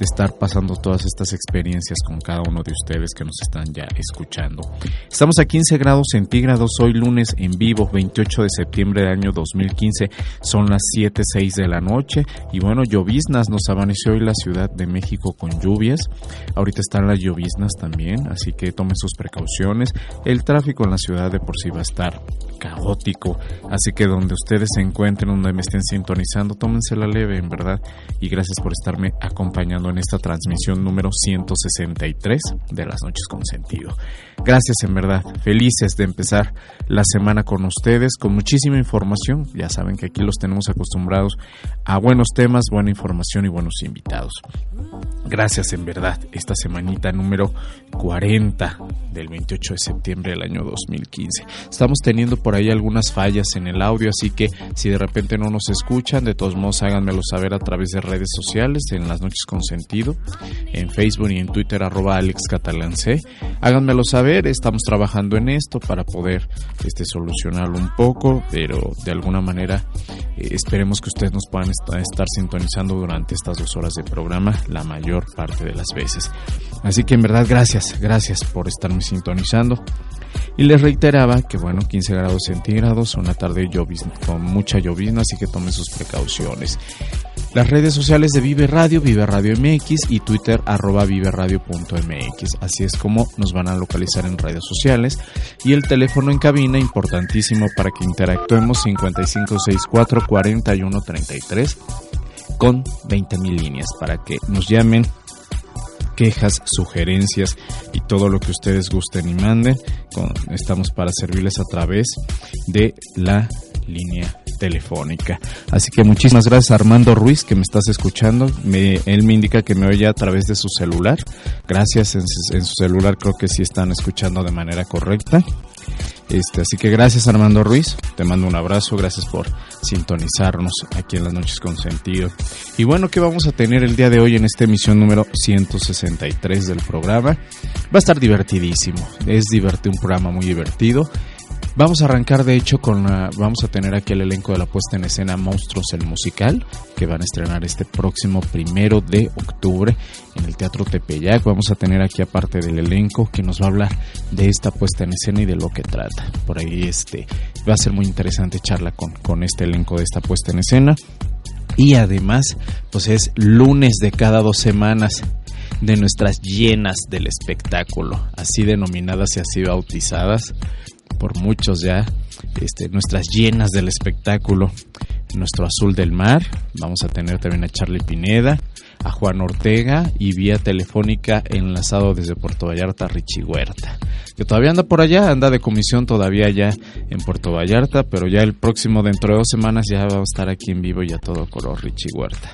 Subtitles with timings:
[0.00, 3.86] de estar pasando todas estas experiencias con cada uno de ustedes que nos están ya
[3.94, 4.62] escuchando.
[5.10, 10.10] Estamos a 15 grados centígrados hoy lunes en vivo, 28 de septiembre del año 2015,
[10.40, 14.70] son las 7, 6 de la noche y bueno, lloviznas nos amaneció hoy la Ciudad
[14.70, 16.00] de México con lluvias,
[16.54, 19.92] ahorita están las lloviznas también, así que tomen sus precauciones,
[20.24, 22.22] el tráfico en la ciudad de por sí va a estar
[22.60, 23.38] caótico.
[23.68, 27.80] Así que donde ustedes se encuentren, donde me estén sintonizando, tómense la leve, en verdad.
[28.20, 32.40] Y gracias por estarme acompañando en esta transmisión número 163
[32.70, 33.96] de las noches con sentido.
[34.44, 35.22] Gracias, en verdad.
[35.42, 36.54] Felices de empezar
[36.86, 39.46] la semana con ustedes, con muchísima información.
[39.54, 41.36] Ya saben que aquí los tenemos acostumbrados
[41.84, 44.32] a buenos temas, buena información y buenos invitados.
[45.26, 46.18] Gracias, en verdad.
[46.32, 47.52] Esta semanita número
[47.92, 48.78] 40
[49.12, 51.44] del 28 de septiembre del año 2015.
[51.70, 55.50] Estamos teniendo por ahí algunas fallas en el audio, así que si de repente no
[55.50, 59.44] nos escuchan, de todos modos háganmelo saber a través de redes sociales, en las noches
[59.46, 60.16] con sentido,
[60.72, 62.42] en Facebook y en Twitter arroba Alex
[63.60, 66.48] Háganmelo saber, estamos trabajando en esto para poder
[66.84, 69.84] este, solucionarlo un poco, pero de alguna manera
[70.36, 74.84] eh, esperemos que ustedes nos puedan estar sintonizando durante estas dos horas de programa la
[74.84, 76.30] mayor parte de las veces.
[76.82, 79.82] Así que en verdad gracias, gracias por estarme sintonizando.
[80.56, 83.68] Y les reiteraba que bueno, 15 grados centígrados, una tarde
[84.26, 86.78] con mucha llovizna, así que tomen sus precauciones.
[87.52, 92.56] Las redes sociales de Vive Radio, Vive Radio MX y Twitter arroba viveradio.mx.
[92.60, 95.18] Así es como nos van a localizar en redes sociales.
[95.64, 101.78] Y el teléfono en cabina, importantísimo para que interactuemos, 5564 4133
[102.56, 105.06] con 20.000 líneas para que nos llamen
[106.20, 107.56] quejas, sugerencias
[107.94, 109.78] y todo lo que ustedes gusten y manden.
[110.50, 112.08] estamos para servirles a través
[112.66, 113.48] de la
[113.86, 115.40] línea telefónica.
[115.70, 118.52] Así que muchísimas gracias Armando Ruiz que me estás escuchando.
[118.66, 121.18] él me indica que me oye a través de su celular.
[121.66, 125.42] Gracias en, en su celular creo que sí están escuchando de manera correcta.
[126.30, 129.48] Este, así que gracias Armando Ruiz, te mando un abrazo, gracias por
[129.82, 132.30] sintonizarnos aquí en las noches con sentido.
[132.78, 136.66] Y bueno, ¿qué vamos a tener el día de hoy en esta emisión número 163
[136.68, 137.30] del programa?
[137.30, 141.10] Va a estar divertidísimo, es divertido, un programa muy divertido.
[141.76, 144.96] Vamos a arrancar de hecho con vamos a tener aquí el elenco de la puesta
[144.96, 146.66] en escena Monstruos el musical
[146.96, 149.96] que van a estrenar este próximo primero de octubre
[150.34, 151.44] en el Teatro Tepeyac.
[151.44, 153.98] Vamos a tener aquí aparte del elenco que nos va a hablar
[154.30, 156.30] de esta puesta en escena y de lo que trata.
[156.44, 157.26] Por ahí este
[157.66, 160.96] va a ser muy interesante charla con, con este elenco de esta puesta en escena.
[161.76, 162.56] Y además,
[162.90, 165.22] pues es lunes de cada dos semanas
[165.80, 170.52] de nuestras llenas del espectáculo, así denominadas y así bautizadas
[171.20, 172.06] por muchos ya,
[172.60, 174.72] este, nuestras llenas del espectáculo,
[175.34, 176.42] nuestro azul del mar,
[176.80, 178.58] vamos a tener también a Charlie Pineda,
[179.04, 183.98] a Juan Ortega y vía telefónica enlazado desde Puerto Vallarta Richie Huerta,
[184.36, 186.70] que todavía anda por allá, anda de comisión todavía ya
[187.08, 190.48] en Puerto Vallarta, pero ya el próximo dentro de dos semanas ya va a estar
[190.48, 192.50] aquí en vivo y a todo color Richie Huerta.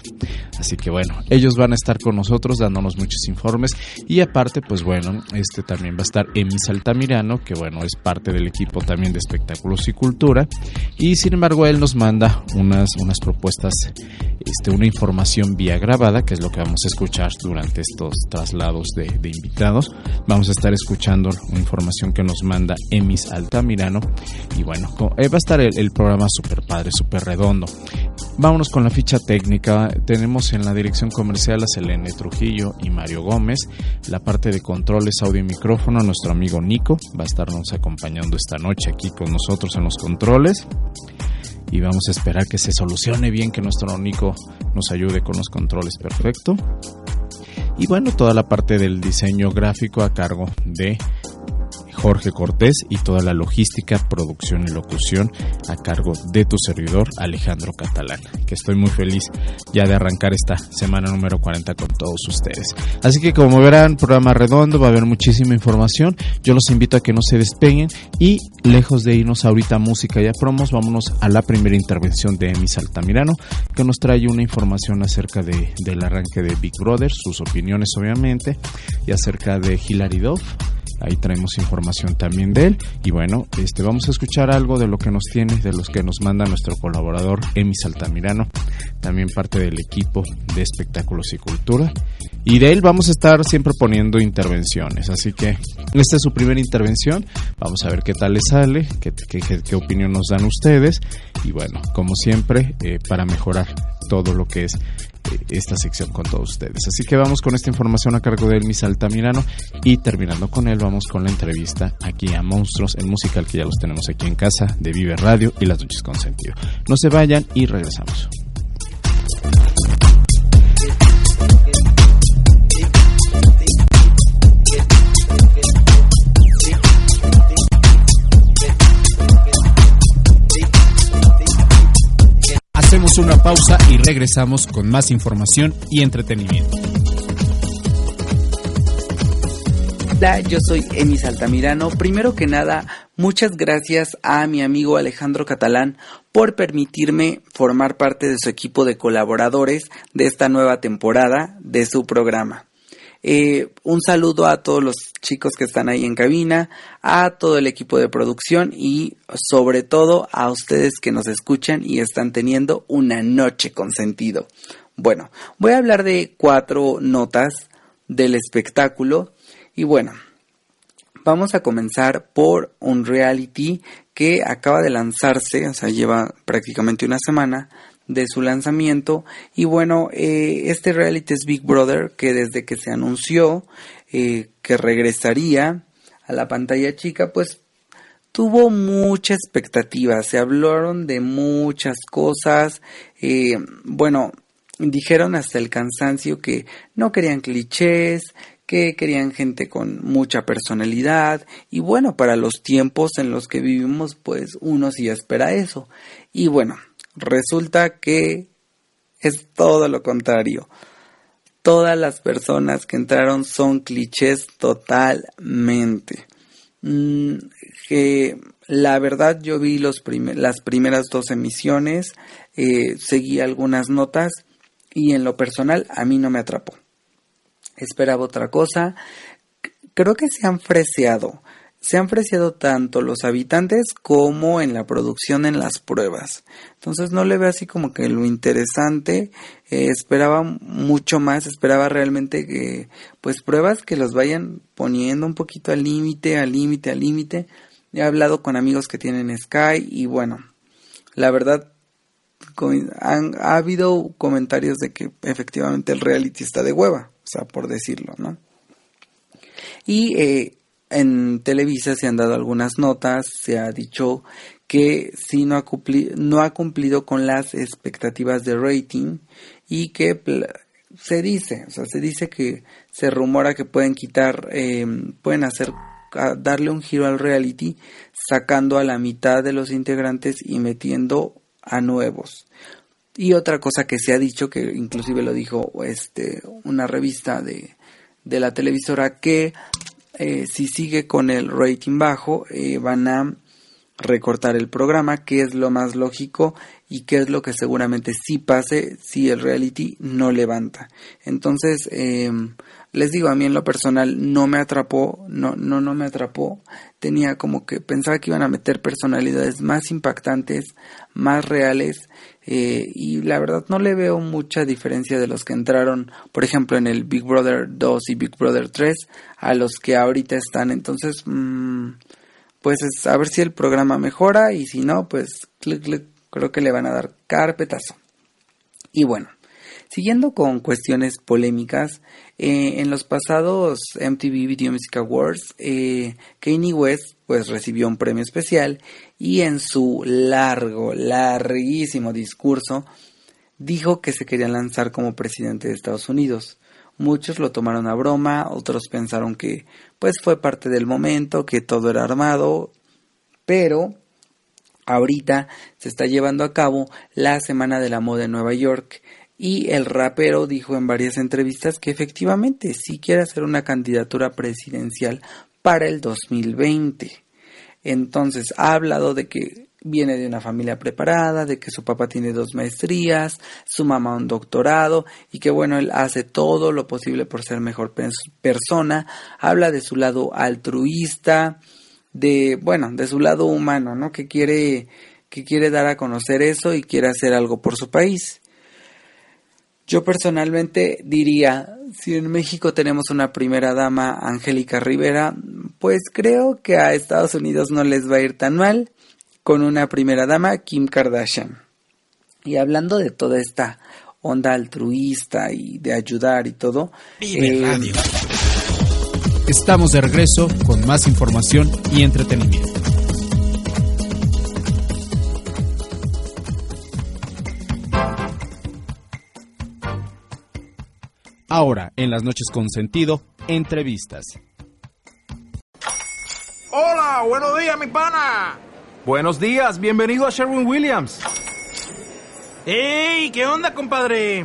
[0.58, 3.72] Así que bueno, ellos van a estar con nosotros dándonos muchos informes
[4.06, 8.32] y aparte pues bueno, este también va a estar Emis Altamirano, que bueno, es parte
[8.32, 10.48] del equipo también de espectáculos y cultura
[10.96, 13.72] y sin embargo él nos manda unas, unas propuestas,
[14.44, 18.88] este, una información vía grabada que es lo que vamos a escuchar durante estos traslados
[18.94, 19.90] de, invitados.
[20.26, 24.00] Vamos a estar escuchando información que nos manda Emis Altamirano.
[24.56, 27.66] Y bueno, eh, va a estar el, programa super padre, super redondo.
[28.38, 29.88] Vámonos con la ficha técnica.
[30.04, 33.60] Tenemos en la dirección comercial a Selene Trujillo y Mario Gómez.
[34.08, 38.58] La parte de controles, audio y micrófono, nuestro amigo Nico va a estarnos acompañando esta
[38.58, 40.66] noche aquí con nosotros en los controles
[41.70, 44.34] y vamos a esperar que se solucione bien, que nuestro Nico
[44.74, 46.56] nos ayude con los controles perfecto.
[47.78, 50.96] Y bueno, toda la parte del diseño gráfico a cargo de
[51.96, 55.30] Jorge Cortés y toda la logística, producción y locución
[55.68, 59.24] a cargo de tu servidor Alejandro Catalán, que estoy muy feliz
[59.72, 62.68] ya de arrancar esta semana número 40 con todos ustedes.
[63.02, 67.00] Así que como verán, programa redondo, va a haber muchísima información, yo los invito a
[67.00, 67.88] que no se despeguen
[68.18, 72.36] y lejos de irnos ahorita a música y a promos, vámonos a la primera intervención
[72.36, 73.32] de Emis Altamirano,
[73.74, 78.58] que nos trae una información acerca de, del arranque de Big Brother, sus opiniones obviamente,
[79.06, 80.42] y acerca de Hilary Duff
[81.00, 82.78] Ahí traemos información también de él.
[83.04, 86.02] Y bueno, este, vamos a escuchar algo de lo que nos tiene, de los que
[86.02, 88.48] nos manda nuestro colaborador Emis Altamirano,
[89.00, 90.22] también parte del equipo
[90.54, 91.92] de espectáculos y cultura.
[92.44, 95.10] Y de él vamos a estar siempre poniendo intervenciones.
[95.10, 97.26] Así que esta es su primera intervención.
[97.58, 101.00] Vamos a ver qué tal le sale, qué, qué, opinión nos dan ustedes.
[101.44, 103.74] Y bueno, como siempre, eh, para mejorar
[104.08, 104.78] todo lo que es
[105.48, 106.78] esta sección con todos ustedes.
[106.86, 109.44] Así que vamos con esta información a cargo de Elmis Altamirano
[109.84, 113.64] y terminando con él vamos con la entrevista aquí a Monstruos, el musical que ya
[113.64, 116.54] los tenemos aquí en casa de Vive Radio y las noches con sentido.
[116.88, 118.28] No se vayan y regresamos.
[133.18, 136.76] Una pausa y regresamos con más información y entretenimiento.
[140.14, 141.88] Hola, yo soy Emis Altamirano.
[141.88, 145.96] Primero que nada, muchas gracias a mi amigo Alejandro Catalán
[146.30, 152.04] por permitirme formar parte de su equipo de colaboradores de esta nueva temporada de su
[152.04, 152.65] programa.
[153.28, 156.70] Eh, un saludo a todos los chicos que están ahí en cabina,
[157.02, 161.98] a todo el equipo de producción y sobre todo a ustedes que nos escuchan y
[161.98, 164.46] están teniendo una noche con sentido.
[164.94, 165.28] Bueno,
[165.58, 167.68] voy a hablar de cuatro notas
[168.06, 169.32] del espectáculo
[169.74, 170.12] y bueno,
[171.24, 173.82] vamos a comenzar por un reality
[174.14, 177.70] que acaba de lanzarse, o sea, lleva prácticamente una semana
[178.08, 179.24] de su lanzamiento.
[179.54, 183.64] Y bueno, eh, este reality es Big Brother, que desde que se anunció
[184.12, 185.84] eh, que regresaría
[186.26, 187.60] a la pantalla chica, pues
[188.32, 190.22] tuvo mucha expectativa.
[190.22, 192.82] Se hablaron de muchas cosas.
[193.20, 194.32] Eh, bueno,
[194.78, 198.22] dijeron hasta el cansancio que no querían clichés,
[198.66, 204.16] que querían gente con mucha personalidad y bueno, para los tiempos en los que vivimos,
[204.16, 205.88] pues uno sí espera eso.
[206.32, 206.76] Y bueno,
[207.16, 208.48] resulta que
[209.20, 210.68] es todo lo contrario.
[211.62, 216.26] Todas las personas que entraron son clichés totalmente.
[216.82, 217.38] Mm,
[217.88, 220.02] que la verdad yo vi los
[220.34, 222.12] las primeras dos emisiones,
[222.56, 224.32] eh, seguí algunas notas
[224.94, 226.74] y en lo personal a mí no me atrapó
[227.76, 228.94] esperaba otra cosa.
[229.94, 231.42] Creo que se han freseado.
[231.80, 236.44] Se han freseado tanto los habitantes como en la producción en las pruebas.
[236.74, 239.30] Entonces no le veo así como que lo interesante.
[239.70, 241.46] Eh, esperaba mucho más.
[241.46, 242.88] Esperaba realmente que,
[243.20, 247.46] pues pruebas que los vayan poniendo un poquito al límite, al límite, al límite.
[247.92, 250.38] He hablado con amigos que tienen Sky y bueno,
[251.14, 251.72] la verdad
[253.00, 257.66] han, ha habido comentarios de que efectivamente el reality está de hueva o sea, por
[257.66, 258.36] decirlo, ¿no?
[259.84, 260.54] Y eh,
[260.90, 264.22] en Televisa se han dado algunas notas, se ha dicho
[264.66, 269.18] que sí no ha, cumplido, no ha cumplido con las expectativas de rating
[269.68, 270.20] y que
[270.98, 275.72] se dice, o sea, se dice que se rumora que pueden quitar, em, pueden hacer,
[276.38, 277.76] darle un giro al reality
[278.28, 282.46] sacando a la mitad de los integrantes y metiendo a nuevos.
[283.16, 287.76] Y otra cosa que se ha dicho, que inclusive lo dijo este, una revista de,
[288.24, 289.52] de la televisora, que
[290.18, 293.36] eh, si sigue con el rating bajo, eh, van a
[293.98, 296.54] recortar el programa, que es lo más lógico
[296.88, 300.88] y que es lo que seguramente sí pase si el reality no levanta.
[301.24, 302.30] Entonces, eh,
[302.92, 306.62] les digo, a mí en lo personal no me atrapó, no, no, no me atrapó.
[306.98, 310.74] Tenía como que pensaba que iban a meter personalidades más impactantes,
[311.14, 312.08] más reales
[312.46, 316.78] eh, y la verdad no le veo mucha diferencia de los que entraron, por ejemplo,
[316.78, 318.94] en el Big Brother 2 y Big Brother 3
[319.38, 320.70] a los que ahorita están.
[320.70, 321.90] Entonces, mm,
[322.62, 325.48] pues es a ver si el programa mejora y si no, pues
[326.30, 327.96] creo que le van a dar carpetazo.
[328.92, 329.28] Y bueno,
[329.88, 332.00] siguiendo con cuestiones polémicas,
[332.38, 338.22] eh, en los pasados MTV Video Music Awards, eh, Kanye West pues recibió un premio
[338.22, 338.80] especial
[339.18, 342.86] y en su largo, larguísimo discurso
[343.58, 346.58] dijo que se quería lanzar como presidente de Estados Unidos.
[346.98, 349.66] Muchos lo tomaron a broma, otros pensaron que
[349.98, 352.72] pues fue parte del momento, que todo era armado,
[353.44, 353.94] pero
[354.86, 359.02] ahorita se está llevando a cabo la Semana de la Moda en Nueva York
[359.38, 365.20] y el rapero dijo en varias entrevistas que efectivamente sí quiere hacer una candidatura presidencial
[365.66, 367.10] para el 2020.
[367.82, 372.32] Entonces ha hablado de que viene de una familia preparada, de que su papá tiene
[372.32, 377.42] dos maestrías, su mamá un doctorado y que bueno, él hace todo lo posible por
[377.42, 377.94] ser mejor
[378.40, 379.08] persona,
[379.40, 381.58] habla de su lado altruista,
[382.12, 384.12] de bueno, de su lado humano, ¿no?
[384.12, 384.86] Que quiere
[385.28, 388.40] que quiere dar a conocer eso y quiere hacer algo por su país.
[389.86, 395.34] Yo personalmente diría, si en México tenemos una primera dama, Angélica Rivera,
[395.78, 398.90] pues creo que a Estados Unidos no les va a ir tan mal
[399.44, 401.62] con una primera dama, Kim Kardashian.
[402.44, 403.78] Y hablando de toda esta
[404.22, 406.90] onda altruista y de ayudar y todo.
[407.20, 407.92] Eh,
[409.46, 412.75] Estamos de regreso con más información y entretenimiento.
[421.56, 424.26] Ahora, en las noches con sentido, entrevistas.
[426.70, 428.58] Hola, buenos días, mi pana.
[429.06, 431.18] Buenos días, bienvenido a Sherwin Williams.
[432.66, 433.30] ¡Ey!
[433.30, 434.44] ¿Qué onda, compadre?